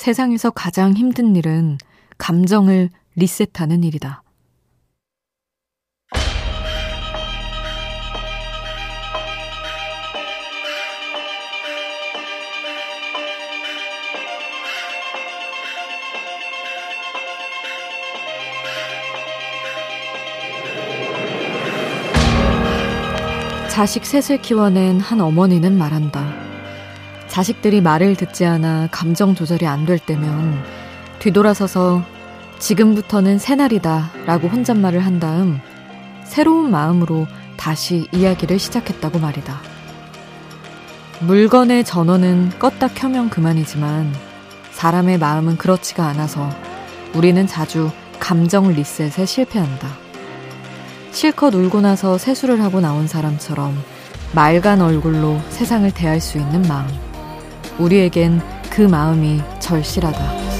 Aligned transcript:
세상에서 0.00 0.48
가장 0.48 0.94
힘든 0.94 1.36
일은 1.36 1.76
감정을 2.16 2.88
리셋하는 3.16 3.84
일이다. 3.84 4.22
자식 23.68 24.06
셋을 24.06 24.40
키워낸 24.40 24.98
한 24.98 25.20
어머니는 25.20 25.76
말한다. 25.76 26.39
자식들이 27.30 27.80
말을 27.80 28.16
듣지 28.16 28.44
않아 28.44 28.88
감정 28.90 29.34
조절이 29.34 29.66
안 29.66 29.86
될 29.86 29.98
때면 29.98 30.62
뒤돌아서서 31.20 32.02
지금부터는 32.58 33.38
새날이다 33.38 34.10
라고 34.26 34.48
혼잣말을 34.48 35.00
한 35.00 35.20
다음 35.20 35.60
새로운 36.24 36.70
마음으로 36.70 37.26
다시 37.56 38.08
이야기를 38.12 38.58
시작했다고 38.58 39.18
말이다. 39.20 39.60
물건의 41.20 41.84
전원은 41.84 42.50
껐다 42.58 42.90
켜면 42.94 43.30
그만이지만 43.30 44.12
사람의 44.72 45.18
마음은 45.18 45.56
그렇지가 45.56 46.06
않아서 46.08 46.48
우리는 47.14 47.46
자주 47.46 47.90
감정 48.18 48.72
리셋에 48.72 49.24
실패한다. 49.24 49.88
실컷 51.12 51.54
울고 51.54 51.80
나서 51.80 52.18
세수를 52.18 52.62
하고 52.62 52.80
나온 52.80 53.06
사람처럼 53.06 53.76
맑은 54.34 54.80
얼굴로 54.80 55.40
세상을 55.50 55.90
대할 55.92 56.20
수 56.20 56.38
있는 56.38 56.62
마음. 56.62 57.09
우리에겐 57.78 58.40
그 58.70 58.82
마음이 58.82 59.40
절실하다. 59.58 60.50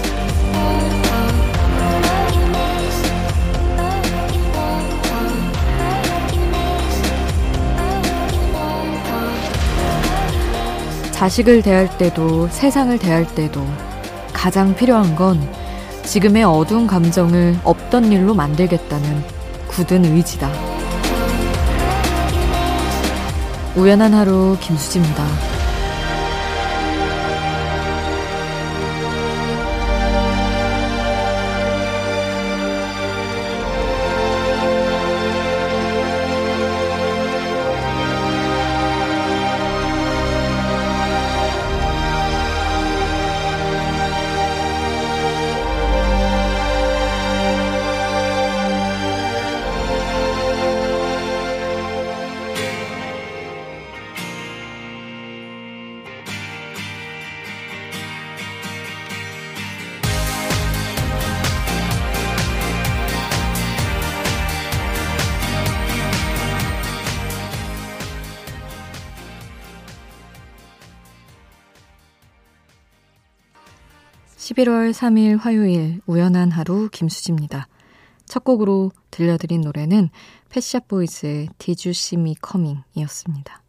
자식을 11.13 11.61
대할 11.61 11.99
때도 11.99 12.49
세상을 12.49 12.99
대할 12.99 13.27
때도 13.35 13.63
가장 14.33 14.75
필요한 14.75 15.15
건 15.15 15.39
지금의 16.03 16.45
어두운 16.45 16.87
감정을 16.87 17.59
없던 17.63 18.11
일로 18.11 18.33
만들겠다는 18.33 19.23
굳은 19.69 20.07
의지다. 20.07 20.51
우연한 23.77 24.15
하루 24.15 24.57
김수지입니다. 24.61 25.60
11월 74.51 74.93
3일 74.93 75.39
화요일 75.39 76.01
우연한 76.07 76.51
하루 76.51 76.89
김수지입니다. 76.91 77.69
첫 78.27 78.43
곡으로 78.43 78.91
들려드린 79.13 79.61
노래는 79.61 80.11
패시아 80.49 80.81
보이즈의 80.89 81.49
Did 81.59 81.89
You 81.89 81.91
See 81.91 82.21
Me 82.21 82.35
Coming 82.45 82.83
이었습니다. 82.95 83.63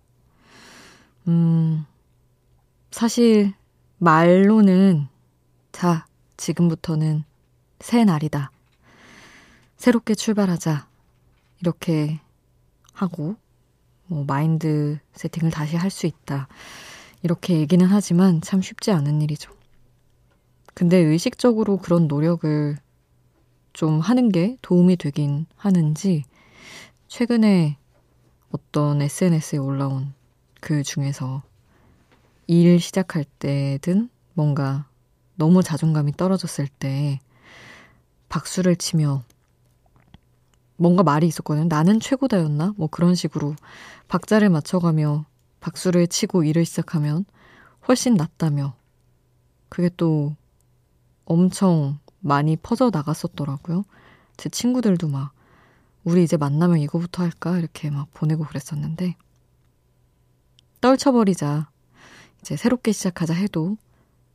음, 1.27 1.85
사실 2.89 3.53
말로는 3.99 5.07
자, 5.71 6.07
지금부터는 6.37 7.25
새 7.79 8.03
날이다. 8.03 8.51
새롭게 9.77 10.15
출발하자. 10.15 10.87
이렇게 11.59 12.19
하고 12.93 13.35
뭐 14.07 14.23
마인드 14.25 14.97
세팅을 15.13 15.51
다시 15.51 15.75
할 15.75 15.91
수 15.91 16.07
있다. 16.07 16.47
이렇게 17.21 17.59
얘기는 17.59 17.85
하지만 17.85 18.41
참 18.41 18.63
쉽지 18.63 18.91
않은 18.91 19.21
일이죠. 19.21 19.60
근데 20.73 20.97
의식적으로 20.97 21.77
그런 21.77 22.07
노력을 22.07 22.77
좀 23.73 23.99
하는 23.99 24.29
게 24.29 24.57
도움이 24.61 24.97
되긴 24.97 25.45
하는지 25.55 26.23
최근에 27.07 27.77
어떤 28.51 29.01
SNS에 29.01 29.59
올라온 29.59 30.13
그 30.59 30.83
중에서 30.83 31.43
일 32.47 32.79
시작할 32.79 33.25
때든 33.39 34.09
뭔가 34.33 34.87
너무 35.35 35.63
자존감이 35.63 36.13
떨어졌을 36.13 36.67
때 36.67 37.19
박수를 38.29 38.75
치며 38.75 39.23
뭔가 40.77 41.03
말이 41.03 41.27
있었거든요. 41.27 41.67
나는 41.67 41.99
최고다였나? 41.99 42.73
뭐 42.75 42.87
그런 42.87 43.13
식으로 43.13 43.55
박자를 44.07 44.49
맞춰가며 44.49 45.25
박수를 45.59 46.07
치고 46.07 46.43
일을 46.43 46.65
시작하면 46.65 47.25
훨씬 47.87 48.15
낫다며 48.15 48.73
그게 49.69 49.89
또 49.95 50.35
엄청 51.31 51.97
많이 52.19 52.57
퍼져 52.57 52.89
나갔었더라고요. 52.91 53.85
제 54.35 54.49
친구들도 54.49 55.07
막, 55.07 55.31
우리 56.03 56.23
이제 56.23 56.35
만나면 56.35 56.79
이거부터 56.79 57.23
할까? 57.23 57.57
이렇게 57.57 57.89
막 57.89 58.09
보내고 58.13 58.43
그랬었는데, 58.43 59.15
떨쳐버리자. 60.81 61.69
이제 62.41 62.57
새롭게 62.57 62.91
시작하자 62.91 63.33
해도 63.33 63.77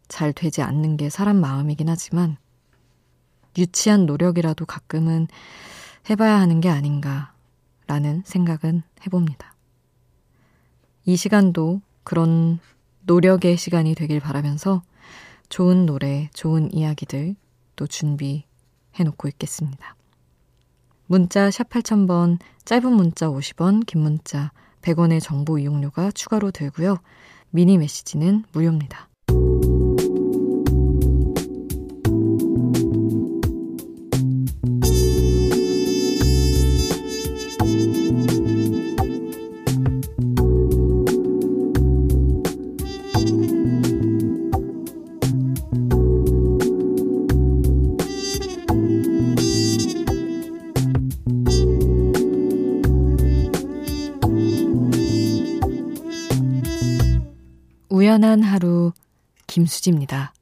잘 0.09 0.33
되지 0.33 0.62
않는 0.62 0.97
게 0.97 1.11
사람 1.11 1.39
마음이긴 1.39 1.91
하지만, 1.91 2.39
유치한 3.59 4.07
노력이라도 4.07 4.65
가끔은 4.65 5.28
해봐야 6.09 6.39
하는 6.41 6.63
게 6.63 6.71
아닌가, 6.71 7.34
라는 7.87 8.23
생각은 8.25 8.83
해봅니다. 9.05 9.55
이 11.05 11.17
시간도 11.17 11.83
그런 12.05 12.59
노력의 13.03 13.57
시간이 13.57 13.95
되길 13.95 14.19
바라면서 14.19 14.83
좋은 15.49 15.87
노래, 15.87 16.29
좋은 16.34 16.73
이야기들 16.73 17.37
또 17.77 17.87
준비해 17.87 18.45
놓고 19.05 19.29
있겠습니다. 19.29 19.97
문자 21.07 21.51
샵 21.51 21.69
8000번, 21.69 22.39
짧은 22.65 22.93
문자 22.93 23.29
50원, 23.29 23.87
긴 23.87 24.03
문자 24.03 24.53
100원의 24.83 25.23
정보 25.23 25.59
이용료가 25.59 26.11
추가로 26.11 26.51
들고요. 26.51 26.99
미니 27.51 27.79
메시지는 27.79 28.45
무료입니다. 28.53 29.09
우연한 58.16 58.42
하루 58.42 58.92
김수지입니다. 59.47 60.33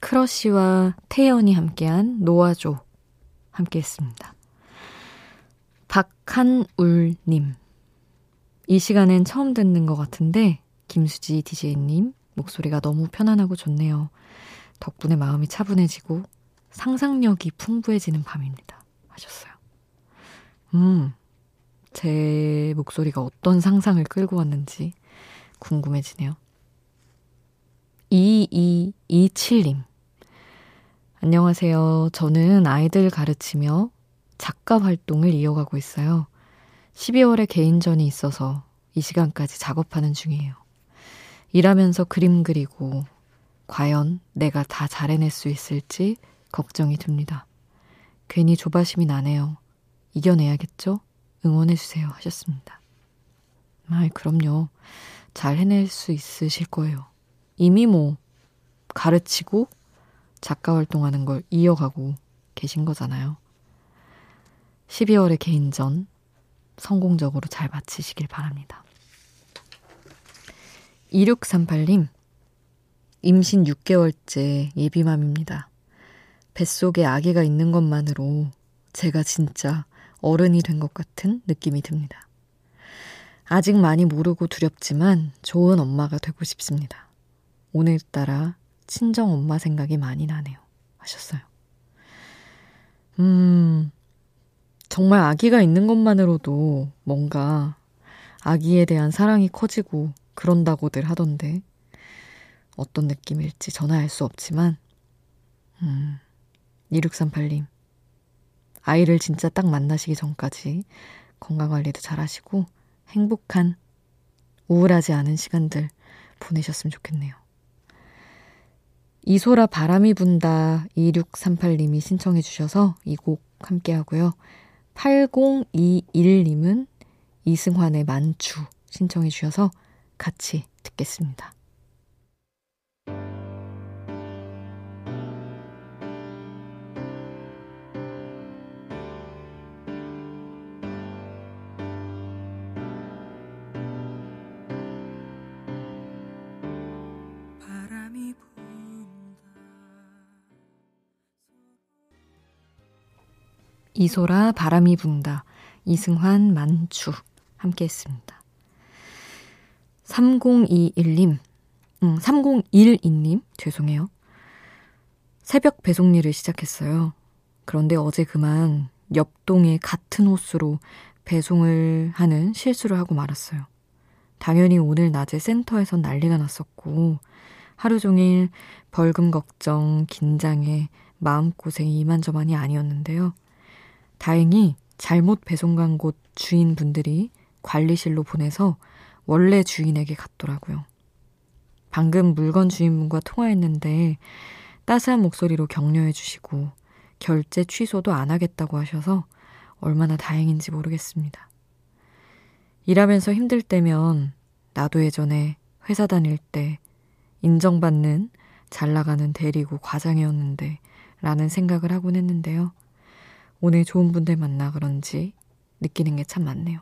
크러쉬와 0.00 0.96
태연이 1.08 1.54
함께한 1.54 2.18
노아조 2.20 2.87
함께 3.58 3.80
했습니다. 3.80 4.34
박한울님. 5.88 7.54
이 8.68 8.78
시간엔 8.78 9.24
처음 9.24 9.52
듣는 9.52 9.84
것 9.84 9.96
같은데, 9.96 10.60
김수지 10.86 11.42
DJ님, 11.42 12.12
목소리가 12.34 12.78
너무 12.78 13.08
편안하고 13.10 13.56
좋네요. 13.56 14.10
덕분에 14.78 15.16
마음이 15.16 15.48
차분해지고, 15.48 16.22
상상력이 16.70 17.50
풍부해지는 17.52 18.22
밤입니다. 18.22 18.84
하셨어요. 19.08 19.52
음, 20.74 21.12
제 21.92 22.74
목소리가 22.76 23.22
어떤 23.22 23.60
상상을 23.60 24.04
끌고 24.04 24.36
왔는지 24.36 24.92
궁금해지네요. 25.58 26.36
2227님. 28.12 29.87
안녕하세요. 31.20 32.10
저는 32.12 32.68
아이들 32.68 33.10
가르치며 33.10 33.90
작가 34.38 34.78
활동을 34.78 35.34
이어가고 35.34 35.76
있어요. 35.76 36.28
12월에 36.94 37.48
개인전이 37.48 38.06
있어서 38.06 38.62
이 38.94 39.00
시간까지 39.00 39.58
작업하는 39.58 40.12
중이에요. 40.12 40.54
일하면서 41.50 42.04
그림 42.04 42.44
그리고 42.44 43.04
과연 43.66 44.20
내가 44.32 44.62
다 44.62 44.86
잘해낼 44.86 45.32
수 45.32 45.48
있을지 45.48 46.16
걱정이 46.52 46.96
듭니다. 46.98 47.46
괜히 48.28 48.56
조바심이 48.56 49.04
나네요. 49.04 49.56
이겨내야겠죠? 50.14 51.00
응원해주세요. 51.44 52.06
하셨습니다. 52.06 52.80
아, 53.88 54.08
그럼요. 54.14 54.68
잘 55.34 55.56
해낼 55.56 55.88
수 55.88 56.12
있으실 56.12 56.68
거예요. 56.68 57.06
이미 57.56 57.86
뭐, 57.86 58.16
가르치고 58.94 59.68
작가 60.40 60.74
활동하는 60.76 61.24
걸 61.24 61.42
이어가고 61.50 62.14
계신 62.54 62.84
거잖아요. 62.84 63.36
12월의 64.88 65.38
개인전 65.38 66.06
성공적으로 66.76 67.46
잘 67.48 67.68
마치시길 67.68 68.26
바랍니다. 68.28 68.84
2638님, 71.12 72.08
임신 73.22 73.64
6개월째 73.64 74.70
예비맘입니다. 74.76 75.68
뱃속에 76.54 77.04
아기가 77.04 77.42
있는 77.42 77.72
것만으로 77.72 78.50
제가 78.92 79.22
진짜 79.22 79.84
어른이 80.20 80.62
된 80.62 80.80
것 80.80 80.92
같은 80.92 81.42
느낌이 81.46 81.82
듭니다. 81.82 82.26
아직 83.44 83.76
많이 83.76 84.04
모르고 84.04 84.46
두렵지만 84.46 85.32
좋은 85.42 85.80
엄마가 85.80 86.18
되고 86.18 86.44
싶습니다. 86.44 87.08
오늘따라 87.72 88.56
친정 88.88 89.30
엄마 89.32 89.58
생각이 89.58 89.98
많이 89.98 90.26
나네요. 90.26 90.58
하셨어요. 90.98 91.40
음, 93.20 93.90
정말 94.88 95.20
아기가 95.20 95.60
있는 95.62 95.86
것만으로도 95.86 96.90
뭔가 97.04 97.76
아기에 98.42 98.84
대한 98.84 99.10
사랑이 99.10 99.48
커지고 99.48 100.12
그런다고들 100.34 101.04
하던데 101.08 101.62
어떤 102.76 103.06
느낌일지 103.08 103.72
전화 103.72 103.98
알 103.98 104.08
수 104.08 104.24
없지만 104.24 104.76
음, 105.82 106.18
2638님 106.92 107.66
아이를 108.82 109.18
진짜 109.18 109.48
딱 109.48 109.66
만나시기 109.68 110.14
전까지 110.14 110.84
건강관리도 111.40 112.00
잘 112.00 112.20
하시고 112.20 112.66
행복한 113.10 113.76
우울하지 114.68 115.12
않은 115.12 115.36
시간들 115.36 115.88
보내셨으면 116.40 116.90
좋겠네요. 116.92 117.34
이소라 119.30 119.66
바람이 119.66 120.14
분다 120.14 120.86
2638님이 120.96 122.00
신청해 122.00 122.40
주셔서 122.40 122.94
이 123.04 123.14
곡 123.14 123.42
함께 123.60 123.92
하고요. 123.92 124.32
8021님은 124.94 126.86
이승환의 127.44 128.04
만추 128.04 128.58
신청해 128.88 129.28
주셔서 129.28 129.70
같이 130.16 130.64
듣겠습니다. 130.82 131.52
이소라 153.98 154.52
바람이 154.52 154.94
분다. 154.94 155.42
이승환 155.84 156.54
만추 156.54 157.12
함께 157.56 157.84
했습니다. 157.84 158.40
3021님, 160.04 161.38
음, 162.04 162.18
3012님, 162.18 163.42
죄송해요. 163.56 164.08
새벽 165.42 165.82
배송 165.82 166.14
일을 166.14 166.32
시작했어요. 166.32 167.12
그런데 167.64 167.96
어제 167.96 168.22
그만 168.22 168.88
옆동에 169.16 169.78
같은 169.82 170.28
호수로 170.28 170.78
배송을 171.24 172.12
하는 172.14 172.52
실수를 172.52 172.96
하고 172.96 173.16
말았어요. 173.16 173.66
당연히 174.38 174.78
오늘 174.78 175.10
낮에 175.10 175.40
센터에서 175.40 175.96
난리가 175.96 176.38
났었고, 176.38 177.18
하루 177.74 177.98
종일 177.98 178.48
벌금 178.92 179.32
걱정, 179.32 180.06
긴장에 180.08 180.88
마음고생이 181.18 181.98
이만저만이 181.98 182.54
아니었는데요. 182.54 183.34
다행히 184.18 184.76
잘못 184.98 185.40
배송 185.44 185.76
간 185.76 185.96
곳 185.98 186.16
주인분들이 186.34 187.30
관리실로 187.62 188.22
보내서 188.22 188.76
원래 189.26 189.62
주인에게 189.62 190.14
갔더라고요. 190.14 190.84
방금 191.90 192.34
물건 192.34 192.68
주인분과 192.68 193.20
통화했는데 193.24 194.18
따스한 194.84 195.20
목소리로 195.22 195.66
격려해 195.66 196.12
주시고 196.12 196.70
결제 197.18 197.64
취소도 197.64 198.12
안 198.12 198.30
하겠다고 198.30 198.78
하셔서 198.78 199.26
얼마나 199.80 200.16
다행인지 200.16 200.70
모르겠습니다. 200.70 201.48
일하면서 202.86 203.34
힘들 203.34 203.60
때면 203.62 204.32
나도 204.74 205.04
예전에 205.04 205.56
회사 205.88 206.06
다닐 206.06 206.38
때 206.52 206.78
인정받는 207.42 208.30
잘 208.70 208.92
나가는 208.92 209.32
대리고 209.32 209.78
과장이었는데 209.78 210.78
라는 211.20 211.48
생각을 211.48 211.92
하곤 211.92 212.16
했는데요. 212.16 212.72
오늘 213.60 213.84
좋은 213.84 214.12
분들 214.12 214.36
만나 214.36 214.70
그런지 214.70 215.32
느끼는 215.80 216.16
게 216.16 216.24
참 216.24 216.44
많네요. 216.44 216.80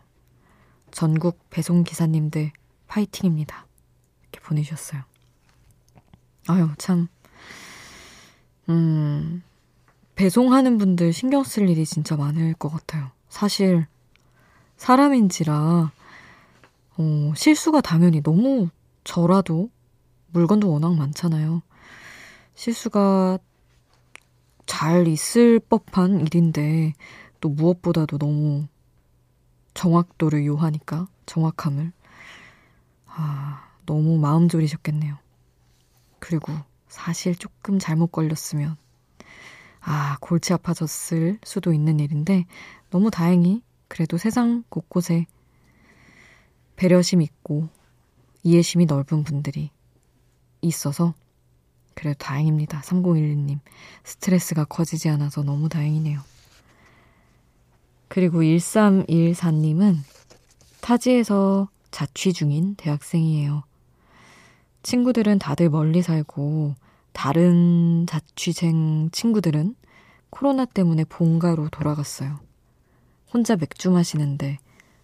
전국 0.90 1.38
배송 1.50 1.84
기사님들 1.84 2.52
파이팅입니다. 2.86 3.66
이렇게 4.22 4.40
보내주셨어요. 4.46 5.02
아유, 6.48 6.68
참. 6.78 7.08
음, 8.68 9.42
배송하는 10.14 10.78
분들 10.78 11.12
신경 11.12 11.44
쓸 11.44 11.68
일이 11.68 11.84
진짜 11.84 12.16
많을 12.16 12.54
것 12.54 12.68
같아요. 12.70 13.10
사실, 13.28 13.86
사람인지라, 14.76 15.92
어, 16.98 17.32
실수가 17.36 17.80
당연히 17.80 18.22
너무 18.22 18.68
저라도 19.04 19.70
물건도 20.32 20.70
워낙 20.70 20.94
많잖아요. 20.94 21.62
실수가 22.54 23.38
잘 24.66 25.06
있을 25.06 25.60
법한 25.60 26.20
일인데 26.20 26.92
또 27.40 27.48
무엇보다도 27.48 28.18
너무 28.18 28.66
정확도를 29.74 30.44
요하니까 30.46 31.08
정확함을 31.26 31.92
아 33.06 33.70
너무 33.86 34.18
마음 34.18 34.48
졸이셨겠네요. 34.48 35.16
그리고 36.18 36.52
사실 36.88 37.34
조금 37.34 37.78
잘못 37.78 38.08
걸렸으면 38.08 38.76
아 39.80 40.16
골치 40.20 40.52
아파졌을 40.52 41.38
수도 41.44 41.72
있는 41.72 42.00
일인데 42.00 42.46
너무 42.90 43.10
다행히 43.10 43.62
그래도 43.88 44.18
세상 44.18 44.64
곳곳에 44.68 45.26
배려심 46.74 47.22
있고 47.22 47.68
이해심이 48.42 48.86
넓은 48.86 49.24
분들이 49.24 49.70
있어서 50.60 51.14
그래도 51.96 52.18
다행입니다. 52.18 52.82
3011님. 52.82 53.58
스트레스가 54.04 54.64
커지지 54.66 55.08
않아서 55.08 55.42
너무 55.42 55.68
다행이네요. 55.68 56.20
그리고 58.08 58.40
1314님은 58.42 59.96
타지에서 60.82 61.68
자취 61.90 62.34
중인 62.34 62.76
대학생이에요. 62.76 63.64
친구들은 64.82 65.38
다들 65.38 65.70
멀리 65.70 66.02
살고 66.02 66.74
다른 67.12 68.06
자취생 68.06 69.08
친구들은 69.10 69.74
코로나 70.28 70.66
때문에 70.66 71.04
본가로 71.04 71.70
돌아갔어요. 71.70 72.38
혼자 73.32 73.56
맥주 73.56 73.90
마시는데 73.90 74.58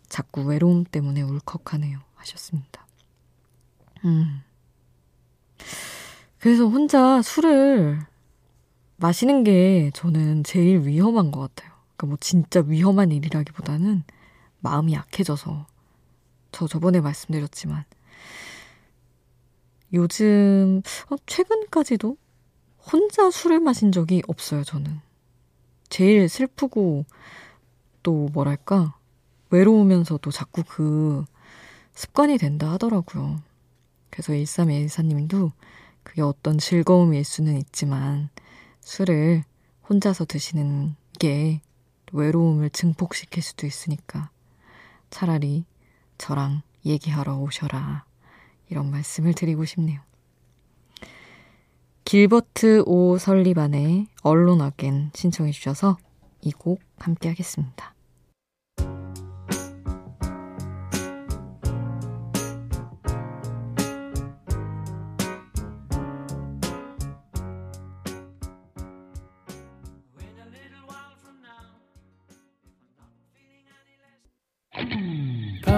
자꾸 0.09 0.43
외로움 0.43 0.85
때문에 0.85 1.23
울컥하네요. 1.23 1.99
하셨습니다. 2.17 2.87
음. 4.05 4.43
그래서 6.43 6.67
혼자 6.67 7.23
술을 7.23 8.01
마시는 8.97 9.45
게 9.45 9.93
저는 9.95 10.43
제일 10.43 10.81
위험한 10.81 11.31
것 11.31 11.39
같아요. 11.39 11.71
그러니까 11.97 12.07
뭐 12.09 12.17
진짜 12.21 12.65
위험한 12.67 13.13
일이라기보다는 13.13 14.03
마음이 14.59 14.93
약해져서 14.93 15.69
저 16.51 16.67
저번에 16.67 17.01
말씀드렸지만 17.01 17.85
요즘 19.93 20.83
어, 21.11 21.17
최근까지도 21.27 22.17
혼자 22.91 23.31
술을 23.31 23.61
마신 23.61 23.93
적이 23.93 24.23
없어요, 24.27 24.65
저는. 24.65 24.99
제일 25.91 26.29
슬프고 26.29 27.05
또 28.03 28.29
뭐랄까 28.33 28.97
외로우면서도 29.51 30.33
자꾸 30.33 30.65
그 30.67 31.25
습관이 31.95 32.37
된다 32.39 32.73
하더라고요. 32.73 33.41
그래서 34.11 34.33
1314님도 34.33 35.53
그게 36.03 36.23
어떤 36.23 36.59
즐거움일 36.59 37.25
수는 37.25 37.57
있지만 37.59 38.29
술을 38.81 39.45
혼자서 39.89 40.25
드시는 40.25 40.97
게 41.19 41.61
외로움을 42.13 42.71
증폭시킬 42.71 43.43
수도 43.43 43.67
있으니까 43.67 44.31
차라리 45.11 45.65
저랑 46.19 46.63
얘기하러 46.85 47.37
오셔라. 47.37 48.05
이런 48.69 48.91
말씀을 48.91 49.35
드리고 49.35 49.65
싶네요. 49.65 50.01
길버트 52.05 52.85
오 52.87 53.19
설리반의 53.19 54.07
언론 54.23 54.61
어겐 54.61 55.11
신청해 55.15 55.53
주셔서 55.53 55.99
이 56.43 56.51
곡 56.51 56.81
함께 56.99 57.29
하겠습니다. 57.29 57.95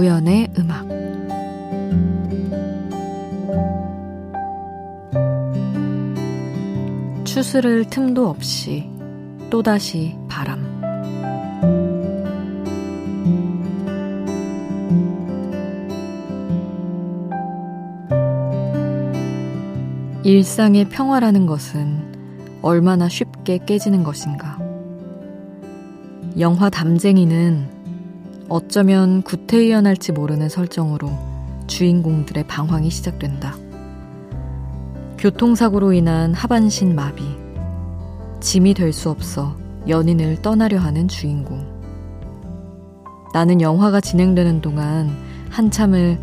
우연의 0.00 0.48
음악 0.58 0.88
추스를 7.24 7.84
틈도 7.84 8.26
없이 8.30 8.88
또다시 9.50 10.16
바람 10.26 10.64
일상의 20.24 20.88
평화라는 20.88 21.44
것은 21.44 22.58
얼마나 22.62 23.08
쉽게 23.08 23.58
깨지는 23.66 24.02
것인가. 24.04 24.58
영화 26.38 26.70
담쟁이는 26.70 27.79
어쩌면 28.50 29.22
구태의연할지 29.22 30.10
모르는 30.10 30.48
설정으로 30.48 31.08
주인공들의 31.68 32.48
방황이 32.48 32.90
시작된다. 32.90 33.54
교통사고로 35.18 35.92
인한 35.92 36.34
하반신 36.34 36.96
마비, 36.96 37.22
짐이 38.40 38.74
될 38.74 38.92
수 38.92 39.08
없어 39.08 39.56
연인을 39.86 40.42
떠나려 40.42 40.80
하는 40.80 41.06
주인공. 41.06 41.64
나는 43.32 43.60
영화가 43.60 44.00
진행되는 44.00 44.60
동안 44.62 45.16
한참을 45.48 46.18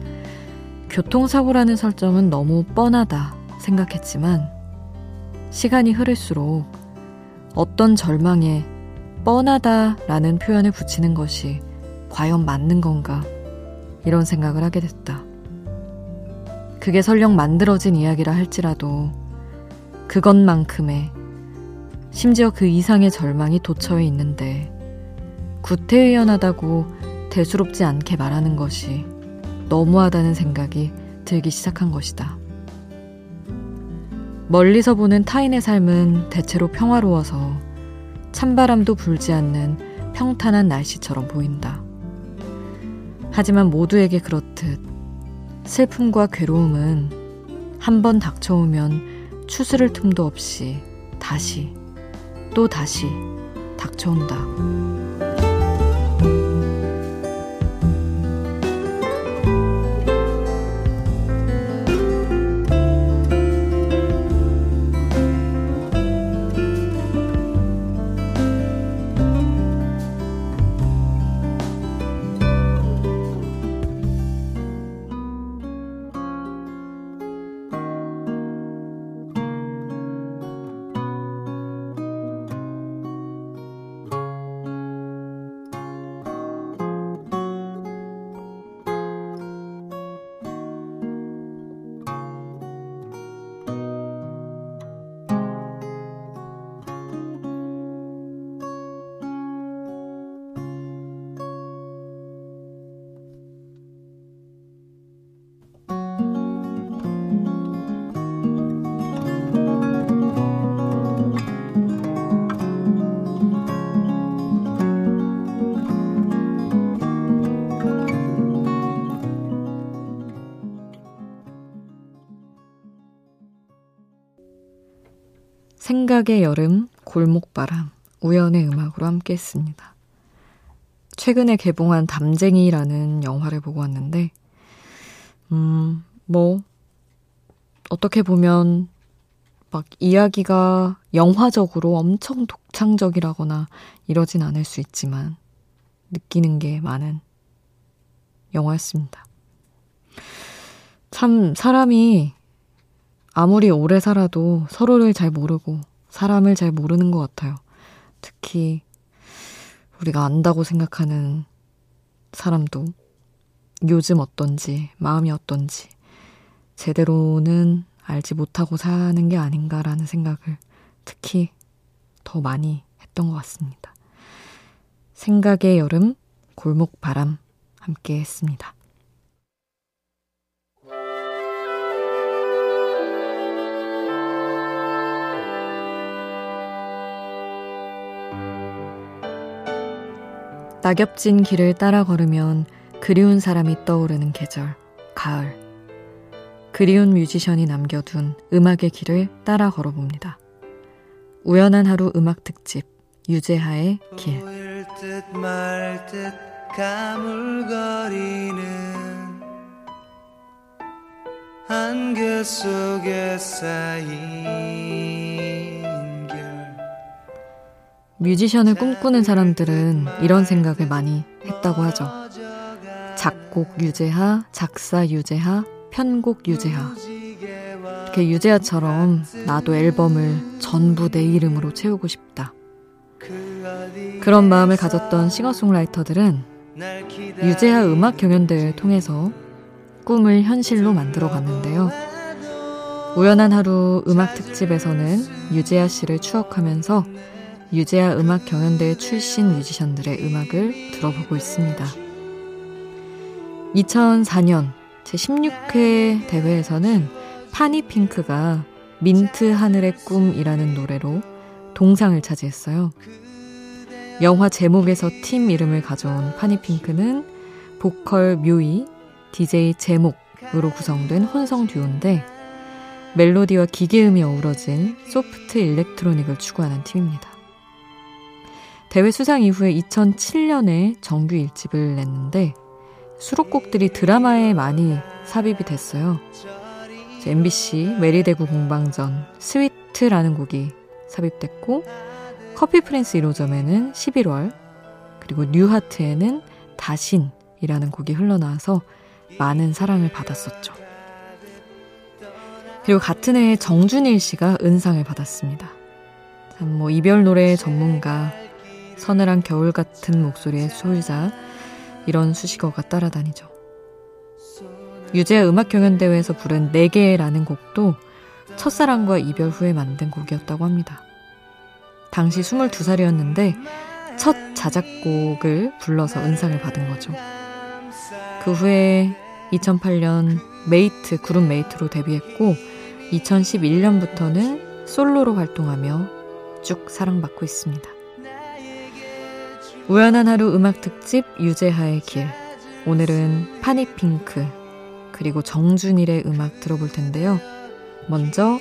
교통사고라는 0.89 1.77
설정은 1.77 2.29
너무 2.29 2.65
뻔하다 2.75 3.35
생각했지만 3.61 4.49
시간이 5.51 5.93
흐를수록 5.93 6.65
어떤 7.55 7.95
절망에 7.95 8.65
뻔하다라는 9.23 10.39
표현을 10.39 10.71
붙이는 10.71 11.13
것이 11.13 11.61
과연 12.09 12.45
맞는 12.45 12.81
건가? 12.81 13.23
이런 14.05 14.25
생각을 14.25 14.63
하게 14.63 14.79
됐다. 14.79 15.23
그게 16.79 17.01
설령 17.01 17.35
만들어진 17.35 17.95
이야기라 17.95 18.33
할지라도 18.33 19.11
그것만큼의 20.07 21.11
심지어 22.11 22.49
그 22.49 22.65
이상의 22.65 23.11
절망이 23.11 23.59
도처에 23.61 24.05
있는데 24.05 24.71
구태의연하다고 25.61 26.85
대수롭지 27.29 27.83
않게 27.83 28.15
말하는 28.15 28.55
것이 28.55 29.05
너무하다는 29.67 30.33
생각이 30.33 30.93
들기 31.25 31.51
시작한 31.51 31.91
것이다. 31.91 32.37
멀리서 34.47 34.95
보는 34.95 35.25
타인의 35.25 35.59
삶은 35.59 36.29
대체로 36.29 36.69
평화로워서 36.69 37.57
찬바람도 38.31 38.95
불지 38.95 39.33
않는 39.33 40.13
평탄한 40.13 40.69
날씨처럼 40.69 41.27
보인다. 41.27 41.83
하지만 43.37 43.69
모두에게 43.69 44.17
그렇듯 44.17 44.79
슬픔과 45.63 46.25
괴로움은 46.25 47.77
한 47.77 48.01
번 48.01 48.17
닥쳐오면 48.17 49.45
추스를 49.45 49.93
틈도 49.93 50.25
없이 50.25 50.81
다시 51.19 51.71
또 52.55 52.67
다시 52.67 53.05
닥쳐온다. 53.77 54.86
생각의 126.17 126.41
여름, 126.41 126.87
골목바람, 127.03 127.91
우연의 128.21 128.67
음악으로 128.67 129.05
함께 129.05 129.33
했습니다. 129.33 129.93
최근에 131.15 131.57
개봉한 131.57 132.07
담쟁이라는 132.07 133.23
영화를 133.23 133.59
보고 133.59 133.81
왔는데, 133.81 134.31
음, 135.51 136.03
뭐, 136.25 136.61
어떻게 137.89 138.23
보면, 138.23 138.87
막 139.69 139.85
이야기가 139.99 140.97
영화적으로 141.13 141.97
엄청 141.97 142.47
독창적이라거나 142.47 143.67
이러진 144.07 144.41
않을 144.41 144.63
수 144.63 144.79
있지만, 144.79 145.35
느끼는 146.09 146.59
게 146.59 146.81
많은 146.81 147.19
영화였습니다. 148.53 149.25
참, 151.11 151.53
사람이 151.53 152.33
아무리 153.33 153.69
오래 153.69 153.99
살아도 153.99 154.65
서로를 154.69 155.13
잘 155.13 155.29
모르고 155.29 155.81
사람을 156.09 156.55
잘 156.55 156.71
모르는 156.71 157.11
것 157.11 157.19
같아요. 157.19 157.55
특히 158.21 158.81
우리가 160.01 160.23
안다고 160.25 160.63
생각하는 160.63 161.45
사람도 162.31 162.85
요즘 163.89 164.19
어떤지, 164.19 164.89
마음이 164.97 165.31
어떤지 165.31 165.89
제대로는 166.75 167.85
알지 168.03 168.35
못하고 168.35 168.77
사는 168.77 169.29
게 169.29 169.37
아닌가라는 169.37 170.05
생각을 170.05 170.57
특히 171.05 171.49
더 172.23 172.41
많이 172.41 172.83
했던 173.01 173.29
것 173.29 173.35
같습니다. 173.35 173.93
생각의 175.13 175.77
여름, 175.77 176.15
골목 176.55 177.01
바람 177.01 177.37
함께 177.79 178.19
했습니다. 178.19 178.76
낙엽진 190.83 191.43
길을 191.43 191.73
따라 191.73 192.03
걸으면 192.03 192.65
그리운 193.01 193.39
사람이 193.39 193.85
떠오르는 193.85 194.31
계절, 194.31 194.75
가을. 195.15 195.57
그리운 196.71 197.09
뮤지션이 197.09 197.65
남겨둔 197.65 198.35
음악의 198.53 198.91
길을 198.91 199.29
따라 199.43 199.69
걸어봅니다. 199.69 200.37
우연한 201.43 201.85
하루 201.85 202.11
음악 202.15 202.43
특집, 202.43 202.85
유재하의 203.27 203.99
길. 204.15 204.43
안개 211.69 212.43
속에 212.43 213.37
쌓인 213.37 215.06
뮤지션을 218.19 218.73
꿈꾸는 218.73 219.23
사람들은 219.23 220.05
이런 220.21 220.43
생각을 220.43 220.87
많이 220.87 221.23
했다고 221.45 221.83
하죠. 221.83 222.07
작곡 223.15 223.81
유재하, 223.81 224.45
작사 224.51 225.07
유재하, 225.07 225.63
편곡 225.91 226.47
유재하. 226.47 226.95
이렇게 228.03 228.27
유재하처럼 228.29 229.23
나도 229.45 229.75
앨범을 229.75 230.59
전부 230.59 231.09
내 231.09 231.23
이름으로 231.23 231.73
채우고 231.73 232.07
싶다. 232.07 232.53
그런 234.21 234.49
마음을 234.49 234.77
가졌던 234.77 235.29
싱어송라이터들은 235.29 236.43
유재하 237.43 237.85
음악 237.85 238.17
경연대회를 238.17 238.75
통해서 238.75 239.31
꿈을 240.03 240.41
현실로 240.43 240.93
만들어 240.93 241.29
갔는데요. 241.29 241.91
우연한 243.15 243.51
하루 243.51 244.03
음악 244.07 244.35
특집에서는 244.35 245.53
유재하 245.53 245.87
씨를 245.87 246.19
추억하면서 246.19 247.05
유재하 247.73 248.15
음악 248.15 248.45
경연대회 248.45 248.95
출신 248.95 249.49
뮤지션들의 249.49 250.25
음악을 250.25 250.91
들어보고 250.91 251.35
있습니다. 251.35 251.85
2004년 253.75 254.71
제16회 255.03 256.27
대회에서는 256.27 257.09
파니핑크가 257.51 258.63
민트 258.99 259.51
하늘의 259.51 259.95
꿈이라는 260.05 260.75
노래로 260.75 261.21
동상을 261.73 262.19
차지했어요. 262.21 262.91
영화 264.21 264.49
제목에서 264.49 265.09
팀 265.21 265.51
이름을 265.51 265.81
가져온 265.81 266.35
파니핑크는 266.37 267.25
보컬 267.79 268.37
묘이, 268.37 268.85
DJ 269.33 269.75
제목으로 269.77 270.71
구성된 270.73 271.25
혼성 271.25 271.67
듀오인데 271.67 272.25
멜로디와 273.15 273.67
기계음이 273.67 274.23
어우러진 274.23 274.95
soft 275.07 275.57
electronic을 275.57 276.39
추구하는 276.39 276.83
팀입니다. 276.83 277.36
대회 278.89 279.11
수상 279.11 279.41
이후에 279.43 279.73
2007년에 279.73 280.95
정규 281.01 281.35
1집을 281.35 281.95
냈는데 281.95 282.53
수록곡들이 283.19 283.89
드라마에 283.89 284.53
많이 284.53 284.97
삽입이 285.25 285.65
됐어요. 285.65 286.19
MBC 287.25 287.97
메리대구 287.99 288.45
공방전 288.45 289.25
Sweet라는 289.37 290.35
곡이 290.35 290.71
삽입됐고 291.09 291.83
커피 292.55 292.79
프린스 292.79 293.19
1호점에는 293.19 293.91
11월 293.91 294.53
그리고 295.19 295.43
뉴하트에는 295.43 296.41
다신이라는 296.77 297.91
곡이 297.91 298.13
흘러나와서 298.13 298.81
많은 299.37 299.73
사랑을 299.73 300.09
받았었죠. 300.09 300.73
그리고 302.85 303.01
같은 303.01 303.35
해에 303.35 303.57
정준일 303.57 304.21
씨가 304.21 304.59
은상을 304.63 305.03
받았습니다. 305.03 305.69
참 306.57 306.67
뭐 306.69 306.89
이별 306.89 307.25
노래 307.25 307.57
전문가 307.57 308.31
서늘한 308.97 309.41
겨울 309.43 309.71
같은 309.71 310.21
목소리의 310.21 310.69
소유자 310.69 311.31
이런 312.05 312.33
수식어가 312.33 312.83
따라다니죠. 312.83 313.47
유재 315.13 315.41
음악 315.43 315.69
경연 315.69 315.97
대회에서 315.97 316.33
부른 316.33 316.71
네개라는 316.71 317.45
곡도 317.45 317.95
첫사랑과 318.55 319.17
이별 319.17 319.49
후에 319.49 319.73
만든 319.73 320.11
곡이었다고 320.11 320.65
합니다. 320.65 321.01
당시 322.11 322.41
22살이었는데 322.41 323.55
첫 324.17 324.35
자작곡을 324.55 325.73
불러서 325.79 326.19
은상을 326.21 326.59
받은 326.59 326.89
거죠. 326.89 327.13
그 328.43 328.51
후에 328.51 329.15
2008년 329.51 330.39
Mate, 330.69 331.21
그룹 331.21 331.43
Mate로 331.43 331.89
데뷔했고 331.89 332.55
2011년부터는 333.11 334.87
솔로로 334.87 335.35
활동하며 335.35 336.07
쭉 336.63 336.89
사랑받고 336.89 337.45
있습니다. 337.45 337.96
우연한 339.89 340.27
하루 340.27 340.53
음악 340.53 340.81
특집 340.81 341.23
유재하의 341.39 342.01
길. 342.01 342.27
오늘은 342.85 343.61
파니핑크 343.61 344.45
그리고 345.13 345.41
정준일의 345.41 346.23
음악 346.25 346.59
들어볼 346.59 346.89
텐데요. 346.89 347.39
먼저 348.09 348.59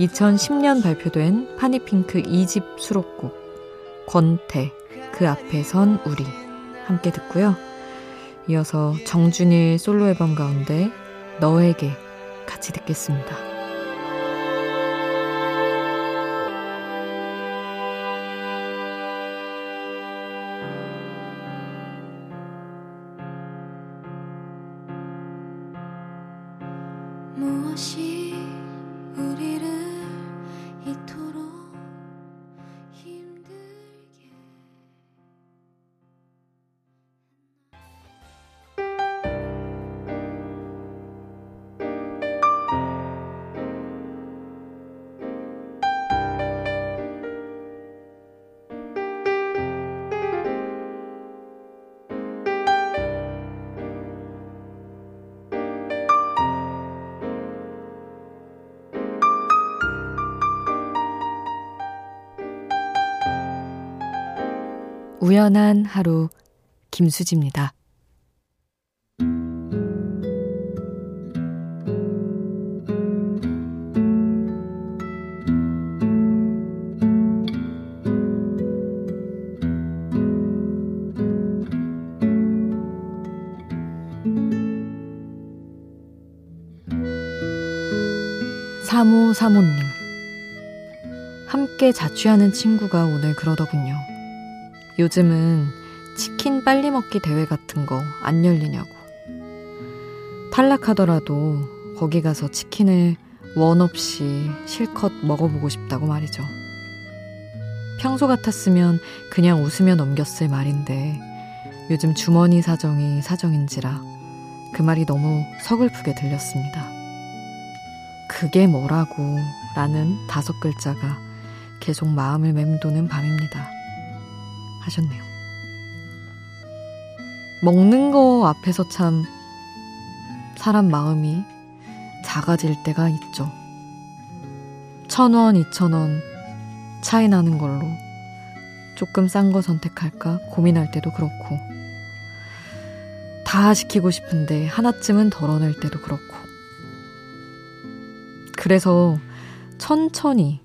2010년 0.00 0.82
발표된 0.82 1.56
파니핑크 1.56 2.22
2집 2.22 2.80
수록곡 2.80 4.06
권태 4.06 4.72
그 5.12 5.28
앞에 5.28 5.62
선 5.62 6.00
우리 6.04 6.24
함께 6.86 7.12
듣고요. 7.12 7.54
이어서 8.48 8.94
정준일 9.06 9.78
솔로 9.78 10.08
앨범 10.08 10.34
가운데 10.34 10.90
너에게 11.38 11.92
같이 12.46 12.72
듣겠습니다. 12.72 13.47
우연한 65.28 65.84
하루 65.84 66.30
김수지입니다. 66.90 67.74
사모 88.82 89.34
사모님 89.34 89.68
함께 91.48 91.92
자취하는 91.92 92.54
친구가 92.54 93.04
오늘 93.04 93.36
그러더군요. 93.36 94.17
요즘은 94.98 95.68
치킨 96.16 96.64
빨리 96.64 96.90
먹기 96.90 97.20
대회 97.20 97.46
같은 97.46 97.86
거 97.86 98.02
안 98.22 98.44
열리냐고. 98.44 98.88
탈락하더라도 100.52 101.68
거기 101.98 102.20
가서 102.20 102.50
치킨을 102.50 103.16
원 103.56 103.80
없이 103.80 104.50
실컷 104.66 105.12
먹어보고 105.24 105.68
싶다고 105.68 106.06
말이죠. 106.06 106.42
평소 108.00 108.26
같았으면 108.26 108.98
그냥 109.30 109.62
웃으며 109.62 109.94
넘겼을 109.94 110.48
말인데 110.48 111.18
요즘 111.90 112.14
주머니 112.14 112.60
사정이 112.62 113.22
사정인지라 113.22 114.02
그 114.74 114.82
말이 114.82 115.06
너무 115.06 115.44
서글프게 115.62 116.14
들렸습니다. 116.14 116.90
그게 118.28 118.66
뭐라고 118.66 119.38
라는 119.74 120.16
다섯 120.28 120.58
글자가 120.60 121.18
계속 121.80 122.08
마음을 122.08 122.52
맴도는 122.52 123.08
밤입니다. 123.08 123.77
하셨네요. 124.80 125.22
먹는 127.62 128.10
거 128.12 128.46
앞에서 128.46 128.88
참 128.88 129.24
사람 130.56 130.88
마음이 130.90 131.42
작아질 132.24 132.82
때가 132.84 133.08
있죠. 133.08 133.50
천 135.08 135.34
원, 135.34 135.56
이천 135.56 135.92
원 135.92 136.20
차이 137.02 137.28
나는 137.28 137.58
걸로 137.58 137.82
조금 138.96 139.28
싼 139.28 139.52
거 139.52 139.62
선택할까 139.62 140.38
고민할 140.50 140.90
때도 140.90 141.12
그렇고 141.12 141.58
다 143.44 143.72
시키고 143.72 144.10
싶은데 144.10 144.66
하나쯤은 144.66 145.30
덜어낼 145.30 145.78
때도 145.80 146.00
그렇고 146.00 146.36
그래서 148.56 149.18
천천히 149.78 150.60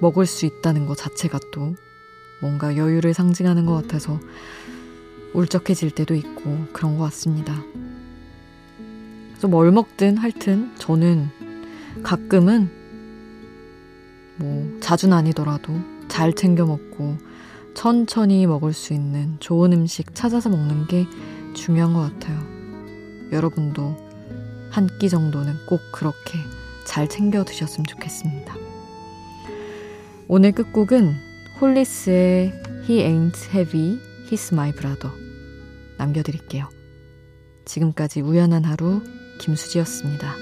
먹을 0.00 0.24
수 0.26 0.46
있다는 0.46 0.86
것 0.86 0.96
자체가 0.96 1.38
또 1.52 1.74
뭔가 2.40 2.76
여유를 2.76 3.14
상징하는 3.14 3.66
것 3.66 3.74
같아서 3.74 4.18
울적해질 5.34 5.92
때도 5.92 6.14
있고 6.14 6.66
그런 6.72 6.96
것 6.98 7.04
같습니다. 7.04 7.62
그래서 9.30 9.48
뭘 9.48 9.70
먹든 9.70 10.16
하여튼 10.16 10.72
저는 10.76 11.28
가끔은 12.02 12.70
뭐 14.36 14.78
자주는 14.80 15.16
아니더라도 15.16 15.78
잘 16.08 16.34
챙겨 16.34 16.66
먹고 16.66 17.16
천천히 17.74 18.46
먹을 18.46 18.72
수 18.72 18.92
있는 18.92 19.36
좋은 19.38 19.72
음식 19.72 20.14
찾아서 20.14 20.48
먹는 20.48 20.86
게 20.86 21.06
중요한 21.54 21.92
것 21.94 22.00
같아요. 22.00 22.38
여러분도 23.32 23.96
한 24.70 24.88
끼 25.00 25.08
정도는 25.08 25.54
꼭 25.66 25.80
그렇게 25.92 26.38
잘 26.84 27.08
챙겨 27.08 27.44
드셨으면 27.44 27.86
좋겠습니다. 27.86 28.54
오늘 30.28 30.52
끝곡은 30.52 31.29
홀리스의 31.60 32.62
He 32.88 33.02
Ain't 33.02 33.54
Heavy, 33.54 34.00
He's 34.26 34.50
My 34.50 34.72
Brother 34.72 35.14
남겨드릴게요. 35.98 36.70
지금까지 37.66 38.22
우연한 38.22 38.64
하루 38.64 39.02
김수지였습니다. 39.38 40.34